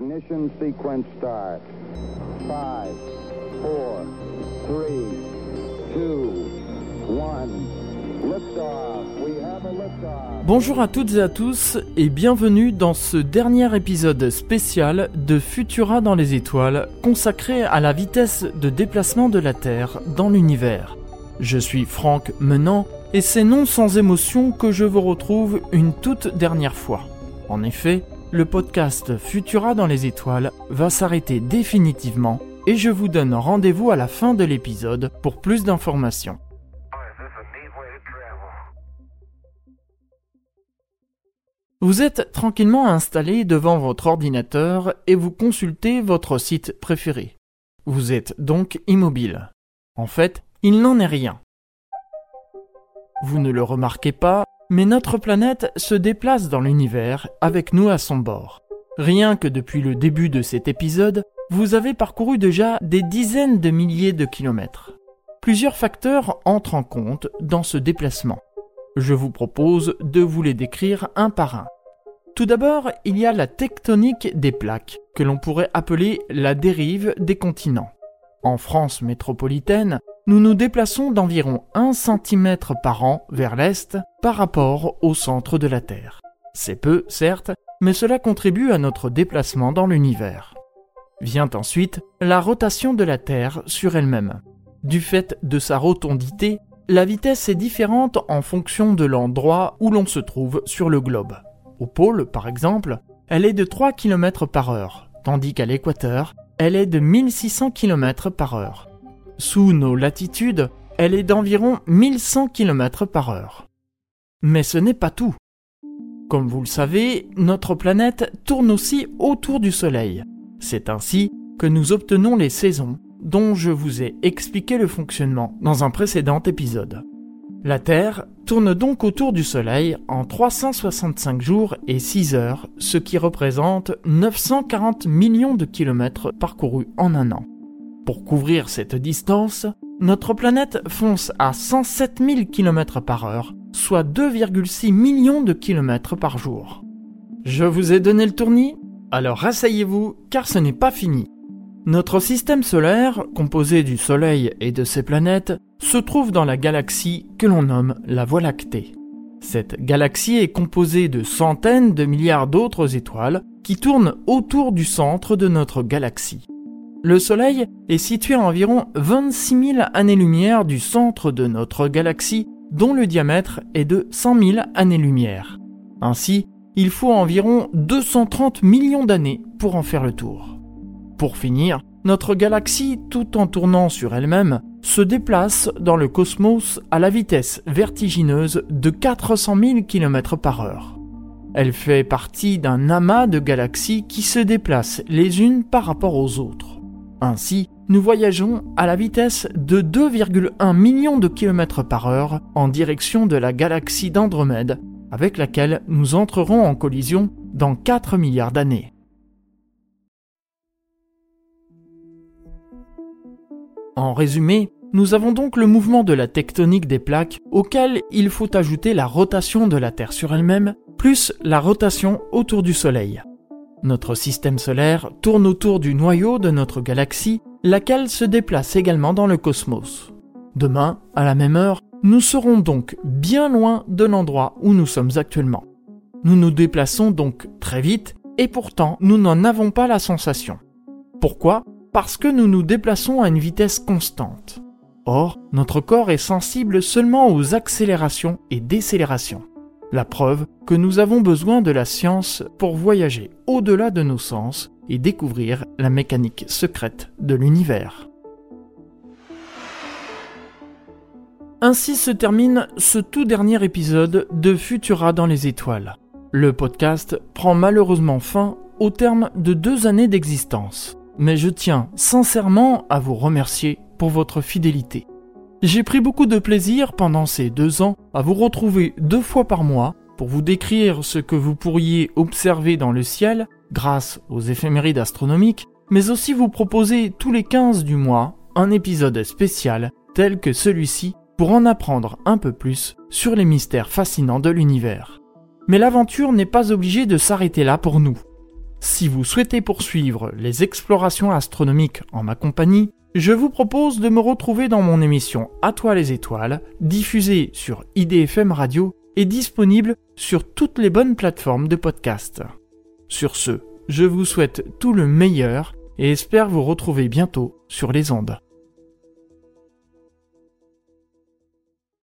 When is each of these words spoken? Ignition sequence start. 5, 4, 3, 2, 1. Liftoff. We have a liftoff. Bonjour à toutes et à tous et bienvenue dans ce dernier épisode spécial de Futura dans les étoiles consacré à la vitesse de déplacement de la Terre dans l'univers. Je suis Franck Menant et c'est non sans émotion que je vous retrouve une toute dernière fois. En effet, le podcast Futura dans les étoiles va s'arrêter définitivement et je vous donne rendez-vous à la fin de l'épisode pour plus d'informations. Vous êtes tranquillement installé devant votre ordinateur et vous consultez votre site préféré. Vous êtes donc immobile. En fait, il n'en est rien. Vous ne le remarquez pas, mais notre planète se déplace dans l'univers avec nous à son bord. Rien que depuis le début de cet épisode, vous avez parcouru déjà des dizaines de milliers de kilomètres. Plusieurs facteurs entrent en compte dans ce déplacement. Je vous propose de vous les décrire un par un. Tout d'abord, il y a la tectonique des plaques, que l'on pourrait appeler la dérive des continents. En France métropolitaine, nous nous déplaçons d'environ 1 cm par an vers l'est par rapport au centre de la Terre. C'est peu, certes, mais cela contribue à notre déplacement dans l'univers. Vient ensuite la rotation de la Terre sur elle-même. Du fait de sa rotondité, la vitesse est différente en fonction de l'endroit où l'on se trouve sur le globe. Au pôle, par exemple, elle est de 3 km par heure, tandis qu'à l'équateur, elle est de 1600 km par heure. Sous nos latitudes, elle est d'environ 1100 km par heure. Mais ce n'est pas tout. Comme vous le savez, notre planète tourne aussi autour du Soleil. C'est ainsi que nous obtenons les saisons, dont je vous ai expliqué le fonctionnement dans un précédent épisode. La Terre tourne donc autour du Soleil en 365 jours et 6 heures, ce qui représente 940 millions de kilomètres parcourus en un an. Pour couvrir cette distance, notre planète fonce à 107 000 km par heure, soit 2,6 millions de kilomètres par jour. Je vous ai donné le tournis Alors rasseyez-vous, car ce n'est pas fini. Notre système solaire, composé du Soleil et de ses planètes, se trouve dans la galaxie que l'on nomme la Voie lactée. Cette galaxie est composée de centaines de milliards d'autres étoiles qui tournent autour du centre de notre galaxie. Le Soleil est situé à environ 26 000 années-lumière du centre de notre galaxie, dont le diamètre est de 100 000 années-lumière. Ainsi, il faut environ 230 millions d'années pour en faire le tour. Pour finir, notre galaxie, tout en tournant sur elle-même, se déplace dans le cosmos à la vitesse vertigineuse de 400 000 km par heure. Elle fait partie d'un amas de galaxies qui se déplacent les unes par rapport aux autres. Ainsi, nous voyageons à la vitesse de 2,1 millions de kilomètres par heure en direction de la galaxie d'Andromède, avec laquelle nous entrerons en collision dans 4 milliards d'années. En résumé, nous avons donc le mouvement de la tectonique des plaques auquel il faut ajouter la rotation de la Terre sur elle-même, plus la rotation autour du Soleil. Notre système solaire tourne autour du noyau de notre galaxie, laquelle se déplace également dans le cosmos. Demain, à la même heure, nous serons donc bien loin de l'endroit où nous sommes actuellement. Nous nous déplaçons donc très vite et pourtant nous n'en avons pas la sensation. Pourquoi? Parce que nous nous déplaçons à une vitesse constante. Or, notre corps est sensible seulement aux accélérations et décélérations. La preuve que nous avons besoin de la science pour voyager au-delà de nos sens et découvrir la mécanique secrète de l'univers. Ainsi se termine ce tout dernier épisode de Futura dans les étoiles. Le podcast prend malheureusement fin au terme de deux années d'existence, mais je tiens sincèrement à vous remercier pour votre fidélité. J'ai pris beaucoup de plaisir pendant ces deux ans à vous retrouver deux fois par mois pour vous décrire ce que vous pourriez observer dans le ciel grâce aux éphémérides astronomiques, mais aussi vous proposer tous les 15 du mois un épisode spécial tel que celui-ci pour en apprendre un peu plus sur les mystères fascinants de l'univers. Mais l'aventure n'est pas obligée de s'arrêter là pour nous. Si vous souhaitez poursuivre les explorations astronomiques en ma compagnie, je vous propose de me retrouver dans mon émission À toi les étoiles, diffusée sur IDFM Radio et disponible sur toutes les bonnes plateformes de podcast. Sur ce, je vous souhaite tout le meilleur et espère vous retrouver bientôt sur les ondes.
Ignition 0.00 0.48
sequence 0.58 1.04
start. 1.18 1.60
5, 2.38 2.48
4, 3.60 4.06
3, 4.66 4.86
2, 5.94 6.30
1. 7.10 7.48
Liftoff. 8.24 9.06
We 9.22 9.44
have 9.44 9.66
a 9.66 9.72
liftoff. 9.72 10.46
Bonjour 10.46 10.80
à 10.80 10.88
toutes 10.88 11.14
et 11.14 11.20
à 11.20 11.28
tous 11.28 11.76
et 11.98 12.08
bienvenue 12.08 12.72
dans 12.72 12.94
ce 12.94 13.18
dernier 13.18 13.74
épisode 13.76 14.30
spécial 14.30 15.10
de 15.14 15.38
Futura 15.38 16.00
dans 16.00 16.14
les 16.14 16.34
étoiles 16.34 16.88
consacré 17.02 17.62
à 17.62 17.80
la 17.80 17.92
vitesse 17.92 18.46
de 18.54 18.70
déplacement 18.70 19.28
de 19.28 19.40
la 19.40 19.52
Terre 19.52 20.00
dans 20.16 20.30
l'univers. 20.30 20.96
Je 21.38 21.58
suis 21.58 21.84
Franck 21.84 22.32
Menant 22.40 22.86
et 23.12 23.20
c'est 23.20 23.44
non 23.44 23.66
sans 23.66 23.98
émotion 23.98 24.52
que 24.52 24.72
je 24.72 24.86
vous 24.86 25.02
retrouve 25.02 25.60
une 25.70 25.92
toute 25.92 26.34
dernière 26.34 26.76
fois. 26.76 27.02
En 27.50 27.62
effet, 27.62 28.02
le 28.32 28.46
podcast 28.46 29.18
Futura 29.18 29.74
dans 29.74 29.86
les 29.86 30.06
étoiles 30.06 30.52
va 30.70 30.88
s'arrêter 30.88 31.38
définitivement 31.38 32.40
et 32.66 32.76
je 32.76 32.88
vous 32.88 33.08
donne 33.08 33.34
rendez-vous 33.34 33.90
à 33.90 33.96
la 33.96 34.08
fin 34.08 34.32
de 34.32 34.42
l'épisode 34.42 35.12
pour 35.22 35.42
plus 35.42 35.64
d'informations. 35.64 36.38
Vous 41.82 42.00
êtes 42.00 42.32
tranquillement 42.32 42.88
installé 42.88 43.44
devant 43.44 43.76
votre 43.76 44.06
ordinateur 44.06 44.94
et 45.06 45.14
vous 45.14 45.32
consultez 45.32 46.00
votre 46.00 46.38
site 46.38 46.80
préféré. 46.80 47.36
Vous 47.84 48.12
êtes 48.12 48.34
donc 48.40 48.80
immobile. 48.86 49.50
En 49.96 50.06
fait, 50.06 50.42
il 50.62 50.80
n'en 50.80 50.98
est 51.00 51.06
rien. 51.06 51.40
Vous 53.24 53.40
ne 53.40 53.50
le 53.50 53.62
remarquez 53.62 54.12
pas, 54.12 54.44
mais 54.72 54.86
notre 54.86 55.18
planète 55.18 55.70
se 55.76 55.94
déplace 55.94 56.48
dans 56.48 56.62
l'univers 56.62 57.28
avec 57.42 57.74
nous 57.74 57.90
à 57.90 57.98
son 57.98 58.16
bord. 58.16 58.62
Rien 58.96 59.36
que 59.36 59.46
depuis 59.46 59.82
le 59.82 59.94
début 59.94 60.30
de 60.30 60.40
cet 60.40 60.66
épisode, 60.66 61.24
vous 61.50 61.74
avez 61.74 61.92
parcouru 61.92 62.38
déjà 62.38 62.78
des 62.80 63.02
dizaines 63.02 63.60
de 63.60 63.68
milliers 63.68 64.14
de 64.14 64.24
kilomètres. 64.24 64.92
Plusieurs 65.42 65.76
facteurs 65.76 66.40
entrent 66.46 66.74
en 66.74 66.84
compte 66.84 67.28
dans 67.42 67.62
ce 67.62 67.76
déplacement. 67.76 68.38
Je 68.96 69.12
vous 69.12 69.30
propose 69.30 69.94
de 70.00 70.22
vous 70.22 70.40
les 70.40 70.54
décrire 70.54 71.08
un 71.16 71.28
par 71.28 71.54
un. 71.54 71.66
Tout 72.34 72.46
d'abord, 72.46 72.90
il 73.04 73.18
y 73.18 73.26
a 73.26 73.32
la 73.34 73.48
tectonique 73.48 74.30
des 74.40 74.52
plaques, 74.52 75.00
que 75.14 75.22
l'on 75.22 75.36
pourrait 75.36 75.68
appeler 75.74 76.18
la 76.30 76.54
dérive 76.54 77.14
des 77.18 77.36
continents. 77.36 77.92
En 78.42 78.56
France 78.56 79.02
métropolitaine, 79.02 80.00
nous 80.26 80.38
nous 80.38 80.54
déplaçons 80.54 81.10
d'environ 81.10 81.64
1 81.74 81.92
cm 81.92 82.56
par 82.82 83.02
an 83.02 83.26
vers 83.30 83.56
l'est 83.56 83.98
par 84.20 84.36
rapport 84.36 84.96
au 85.02 85.14
centre 85.14 85.58
de 85.58 85.66
la 85.66 85.80
Terre. 85.80 86.20
C'est 86.54 86.76
peu, 86.76 87.04
certes, 87.08 87.50
mais 87.80 87.92
cela 87.92 88.18
contribue 88.18 88.70
à 88.70 88.78
notre 88.78 89.10
déplacement 89.10 89.72
dans 89.72 89.86
l'univers. 89.86 90.54
Vient 91.20 91.50
ensuite 91.54 92.00
la 92.20 92.40
rotation 92.40 92.94
de 92.94 93.04
la 93.04 93.18
Terre 93.18 93.62
sur 93.66 93.96
elle-même. 93.96 94.42
Du 94.84 95.00
fait 95.00 95.36
de 95.42 95.58
sa 95.58 95.78
rotondité, 95.78 96.58
la 96.88 97.04
vitesse 97.04 97.48
est 97.48 97.54
différente 97.54 98.18
en 98.28 98.42
fonction 98.42 98.94
de 98.94 99.04
l'endroit 99.04 99.76
où 99.80 99.90
l'on 99.90 100.06
se 100.06 100.20
trouve 100.20 100.62
sur 100.66 100.88
le 100.88 101.00
globe. 101.00 101.36
Au 101.80 101.86
pôle, 101.86 102.26
par 102.26 102.46
exemple, 102.46 102.98
elle 103.28 103.44
est 103.44 103.52
de 103.52 103.64
3 103.64 103.92
km 103.92 104.46
par 104.46 104.70
heure, 104.70 105.10
tandis 105.24 105.54
qu'à 105.54 105.66
l'équateur, 105.66 106.34
elle 106.58 106.76
est 106.76 106.86
de 106.86 107.00
1600 107.00 107.72
km 107.72 108.30
par 108.30 108.54
heure. 108.54 108.91
Sous 109.44 109.72
nos 109.72 109.96
latitudes, 109.96 110.70
elle 110.98 111.14
est 111.14 111.24
d'environ 111.24 111.80
1100 111.88 112.46
km 112.46 113.06
par 113.06 113.30
heure. 113.30 113.66
Mais 114.40 114.62
ce 114.62 114.78
n'est 114.78 114.94
pas 114.94 115.10
tout. 115.10 115.34
Comme 116.30 116.46
vous 116.46 116.60
le 116.60 116.66
savez, 116.66 117.28
notre 117.36 117.74
planète 117.74 118.30
tourne 118.44 118.70
aussi 118.70 119.08
autour 119.18 119.58
du 119.58 119.72
Soleil. 119.72 120.22
C'est 120.60 120.88
ainsi 120.88 121.32
que 121.58 121.66
nous 121.66 121.90
obtenons 121.90 122.36
les 122.36 122.50
saisons, 122.50 123.00
dont 123.20 123.56
je 123.56 123.72
vous 123.72 124.00
ai 124.00 124.14
expliqué 124.22 124.78
le 124.78 124.86
fonctionnement 124.86 125.58
dans 125.60 125.82
un 125.82 125.90
précédent 125.90 126.40
épisode. 126.44 127.02
La 127.64 127.80
Terre 127.80 128.26
tourne 128.46 128.74
donc 128.74 129.02
autour 129.02 129.32
du 129.32 129.42
Soleil 129.42 129.96
en 130.06 130.24
365 130.24 131.42
jours 131.42 131.76
et 131.88 131.98
6 131.98 132.36
heures, 132.36 132.68
ce 132.78 132.96
qui 132.96 133.18
représente 133.18 133.90
940 134.06 135.06
millions 135.06 135.56
de 135.56 135.64
kilomètres 135.64 136.30
parcourus 136.30 136.86
en 136.96 137.16
un 137.16 137.32
an. 137.32 137.44
Pour 138.04 138.24
couvrir 138.24 138.68
cette 138.68 138.96
distance, 138.96 139.66
notre 140.00 140.34
planète 140.34 140.80
fonce 140.88 141.30
à 141.38 141.52
107 141.52 142.18
000 142.18 142.44
km 142.46 143.00
par 143.00 143.24
heure, 143.24 143.54
soit 143.72 144.02
2,6 144.02 144.92
millions 144.92 145.42
de 145.42 145.52
kilomètres 145.52 146.16
par 146.16 146.36
jour. 146.36 146.82
Je 147.44 147.64
vous 147.64 147.92
ai 147.92 148.00
donné 148.00 148.26
le 148.26 148.32
tournis 148.32 148.74
Alors 149.12 149.38
rasseyez-vous, 149.38 150.16
car 150.30 150.48
ce 150.48 150.58
n'est 150.58 150.72
pas 150.72 150.90
fini. 150.90 151.28
Notre 151.86 152.18
système 152.18 152.64
solaire, 152.64 153.24
composé 153.34 153.84
du 153.84 153.96
Soleil 153.96 154.52
et 154.60 154.72
de 154.72 154.82
ses 154.82 155.04
planètes, 155.04 155.52
se 155.80 155.98
trouve 155.98 156.32
dans 156.32 156.44
la 156.44 156.56
galaxie 156.56 157.26
que 157.38 157.46
l'on 157.46 157.62
nomme 157.62 157.94
la 158.04 158.24
Voie 158.24 158.40
lactée. 158.40 158.92
Cette 159.40 159.80
galaxie 159.80 160.38
est 160.38 160.52
composée 160.52 161.08
de 161.08 161.22
centaines 161.22 161.94
de 161.94 162.04
milliards 162.04 162.46
d'autres 162.46 162.96
étoiles 162.96 163.42
qui 163.62 163.76
tournent 163.76 164.14
autour 164.26 164.72
du 164.72 164.84
centre 164.84 165.36
de 165.36 165.48
notre 165.48 165.82
galaxie. 165.82 166.46
Le 167.04 167.18
Soleil 167.18 167.66
est 167.88 167.98
situé 167.98 168.34
à 168.34 168.40
environ 168.40 168.84
26 168.94 169.72
000 169.74 169.86
années-lumière 169.92 170.64
du 170.64 170.78
centre 170.78 171.32
de 171.32 171.48
notre 171.48 171.88
galaxie, 171.88 172.46
dont 172.70 172.94
le 172.94 173.08
diamètre 173.08 173.60
est 173.74 173.84
de 173.84 174.06
100 174.12 174.38
000 174.38 174.58
années-lumière. 174.76 175.58
Ainsi, 176.00 176.46
il 176.76 176.90
faut 176.90 177.12
environ 177.12 177.68
230 177.74 178.62
millions 178.62 179.04
d'années 179.04 179.42
pour 179.58 179.74
en 179.74 179.82
faire 179.82 180.04
le 180.04 180.12
tour. 180.12 180.60
Pour 181.18 181.36
finir, 181.36 181.82
notre 182.04 182.36
galaxie, 182.36 183.00
tout 183.10 183.36
en 183.36 183.48
tournant 183.48 183.88
sur 183.88 184.14
elle-même, 184.14 184.60
se 184.80 185.02
déplace 185.02 185.70
dans 185.80 185.96
le 185.96 186.06
cosmos 186.06 186.80
à 186.92 187.00
la 187.00 187.10
vitesse 187.10 187.64
vertigineuse 187.66 188.62
de 188.70 188.90
400 188.90 189.56
000 189.56 189.82
km 189.82 190.36
par 190.36 190.60
heure. 190.60 191.00
Elle 191.54 191.72
fait 191.72 192.04
partie 192.04 192.60
d'un 192.60 192.90
amas 192.90 193.26
de 193.26 193.40
galaxies 193.40 194.04
qui 194.06 194.22
se 194.22 194.38
déplacent 194.38 195.02
les 195.08 195.42
unes 195.42 195.64
par 195.64 195.84
rapport 195.84 196.14
aux 196.14 196.38
autres. 196.38 196.81
Ainsi, 197.22 197.70
nous 197.88 198.02
voyageons 198.02 198.64
à 198.76 198.84
la 198.84 198.96
vitesse 198.96 199.46
de 199.54 199.80
2,1 199.80 200.76
millions 200.76 201.18
de 201.18 201.28
kilomètres 201.28 201.84
par 201.84 202.08
heure 202.08 202.40
en 202.56 202.66
direction 202.66 203.26
de 203.26 203.36
la 203.36 203.52
galaxie 203.52 204.10
d'Andromède, 204.10 204.80
avec 205.12 205.36
laquelle 205.38 205.82
nous 205.86 206.16
entrerons 206.16 206.64
en 206.64 206.74
collision 206.74 207.30
dans 207.54 207.76
4 207.76 208.16
milliards 208.16 208.50
d'années. 208.50 208.92
En 213.94 214.14
résumé, 214.14 214.72
nous 214.92 215.14
avons 215.14 215.30
donc 215.30 215.56
le 215.56 215.68
mouvement 215.68 216.02
de 216.02 216.14
la 216.14 216.26
tectonique 216.26 216.88
des 216.88 216.98
plaques 216.98 217.38
auquel 217.52 218.00
il 218.10 218.30
faut 218.30 218.56
ajouter 218.56 218.94
la 218.94 219.06
rotation 219.06 219.68
de 219.68 219.76
la 219.76 219.92
Terre 219.92 220.12
sur 220.12 220.34
elle-même, 220.34 220.74
plus 220.98 221.32
la 221.40 221.60
rotation 221.60 222.20
autour 222.32 222.64
du 222.64 222.72
Soleil. 222.72 223.22
Notre 223.84 224.14
système 224.14 224.58
solaire 224.58 225.10
tourne 225.22 225.46
autour 225.46 225.80
du 225.80 225.94
noyau 225.94 226.38
de 226.38 226.50
notre 226.50 226.80
galaxie, 226.80 227.40
laquelle 227.64 228.08
se 228.08 228.24
déplace 228.24 228.76
également 228.76 229.12
dans 229.12 229.26
le 229.26 229.36
cosmos. 229.36 230.12
Demain, 230.54 231.00
à 231.16 231.24
la 231.24 231.34
même 231.34 231.56
heure, 231.56 231.80
nous 232.04 232.20
serons 232.20 232.58
donc 232.58 232.96
bien 233.02 233.48
loin 233.48 233.84
de 233.88 234.04
l'endroit 234.04 234.54
où 234.60 234.72
nous 234.72 234.86
sommes 234.86 235.10
actuellement. 235.16 235.64
Nous 236.24 236.36
nous 236.36 236.50
déplaçons 236.52 237.10
donc 237.10 237.48
très 237.58 237.80
vite 237.80 238.14
et 238.38 238.48
pourtant 238.48 238.98
nous 239.00 239.18
n'en 239.18 239.42
avons 239.44 239.72
pas 239.72 239.88
la 239.88 239.98
sensation. 239.98 240.58
Pourquoi? 241.20 241.64
Parce 241.92 242.16
que 242.16 242.28
nous 242.28 242.46
nous 242.46 242.62
déplaçons 242.62 243.20
à 243.20 243.28
une 243.28 243.38
vitesse 243.38 243.80
constante. 243.80 244.60
Or, 245.06 245.38
notre 245.52 245.80
corps 245.80 246.10
est 246.10 246.16
sensible 246.16 246.82
seulement 246.82 247.28
aux 247.32 247.54
accélérations 247.54 248.38
et 248.50 248.60
décélérations. 248.60 249.42
La 249.92 250.06
preuve 250.06 250.46
que 250.66 250.74
nous 250.74 251.00
avons 251.00 251.20
besoin 251.20 251.60
de 251.60 251.70
la 251.70 251.84
science 251.84 252.42
pour 252.56 252.76
voyager 252.76 253.30
au-delà 253.46 253.90
de 253.90 254.02
nos 254.02 254.16
sens 254.16 254.72
et 254.88 254.98
découvrir 254.98 255.66
la 255.78 255.90
mécanique 255.90 256.46
secrète 256.48 257.10
de 257.18 257.34
l'univers. 257.34 258.08
Ainsi 261.60 261.94
se 261.96 262.10
termine 262.10 262.68
ce 262.78 262.98
tout 262.98 263.26
dernier 263.26 263.62
épisode 263.62 264.26
de 264.32 264.56
Futura 264.56 265.12
dans 265.12 265.26
les 265.26 265.46
étoiles. 265.46 265.96
Le 266.32 266.54
podcast 266.54 267.20
prend 267.34 267.54
malheureusement 267.54 268.18
fin 268.18 268.56
au 268.80 268.88
terme 268.88 269.28
de 269.36 269.52
deux 269.52 269.86
années 269.86 270.08
d'existence, 270.08 270.96
mais 271.18 271.36
je 271.36 271.50
tiens 271.50 271.90
sincèrement 271.96 272.86
à 272.88 272.98
vous 272.98 273.14
remercier 273.14 273.78
pour 273.98 274.08
votre 274.08 274.40
fidélité. 274.40 275.06
J'ai 275.62 275.84
pris 275.84 276.00
beaucoup 276.00 276.26
de 276.26 276.40
plaisir 276.40 276.92
pendant 276.92 277.24
ces 277.24 277.48
deux 277.48 277.82
ans 277.82 277.96
à 278.14 278.20
vous 278.20 278.34
retrouver 278.34 278.94
deux 278.98 279.20
fois 279.20 279.46
par 279.46 279.62
mois 279.62 279.94
pour 280.16 280.26
vous 280.26 280.42
décrire 280.42 281.04
ce 281.04 281.20
que 281.20 281.36
vous 281.36 281.54
pourriez 281.54 282.10
observer 282.16 282.76
dans 282.76 282.90
le 282.90 283.04
ciel 283.04 283.46
grâce 283.70 284.20
aux 284.28 284.40
éphémérides 284.40 284.98
astronomiques, 284.98 285.68
mais 285.88 286.10
aussi 286.10 286.32
vous 286.32 286.48
proposer 286.48 287.12
tous 287.16 287.30
les 287.30 287.44
15 287.44 287.84
du 287.84 287.94
mois 287.94 288.34
un 288.56 288.72
épisode 288.72 289.22
spécial 289.22 289.92
tel 290.16 290.40
que 290.40 290.52
celui-ci 290.52 291.14
pour 291.38 291.52
en 291.52 291.64
apprendre 291.64 292.18
un 292.24 292.38
peu 292.38 292.52
plus 292.52 292.96
sur 293.08 293.36
les 293.36 293.44
mystères 293.44 293.88
fascinants 293.88 294.40
de 294.40 294.50
l'univers. 294.50 295.20
Mais 295.68 295.78
l'aventure 295.78 296.32
n'est 296.32 296.44
pas 296.44 296.72
obligée 296.72 297.06
de 297.06 297.16
s'arrêter 297.16 297.62
là 297.62 297.78
pour 297.78 298.00
nous. 298.00 298.18
Si 298.80 299.06
vous 299.06 299.22
souhaitez 299.22 299.60
poursuivre 299.60 300.32
les 300.36 300.64
explorations 300.64 301.30
astronomiques 301.30 302.02
en 302.10 302.24
ma 302.24 302.34
compagnie, 302.34 302.90
je 303.14 303.32
vous 303.32 303.50
propose 303.50 304.00
de 304.00 304.08
me 304.08 304.20
retrouver 304.20 304.68
dans 304.68 304.82
mon 304.82 305.02
émission 305.02 305.50
À 305.60 305.72
toi 305.72 305.94
les 305.94 306.12
étoiles, 306.12 306.62
diffusée 306.80 307.50
sur 307.52 307.84
IDFM 307.94 308.52
Radio 308.52 308.94
et 309.16 309.26
disponible 309.26 309.96
sur 310.16 310.44
toutes 310.44 310.78
les 310.78 310.90
bonnes 310.90 311.16
plateformes 311.16 311.68
de 311.68 311.76
podcast. 311.76 312.42
Sur 313.08 313.36
ce, 313.36 313.60
je 313.88 314.04
vous 314.04 314.24
souhaite 314.24 314.64
tout 314.78 314.94
le 314.94 315.06
meilleur 315.06 315.74
et 315.98 316.12
espère 316.12 316.48
vous 316.48 316.62
retrouver 316.62 317.08
bientôt 317.08 317.58
sur 317.68 317.92
les 317.92 318.12
ondes. 318.12 318.38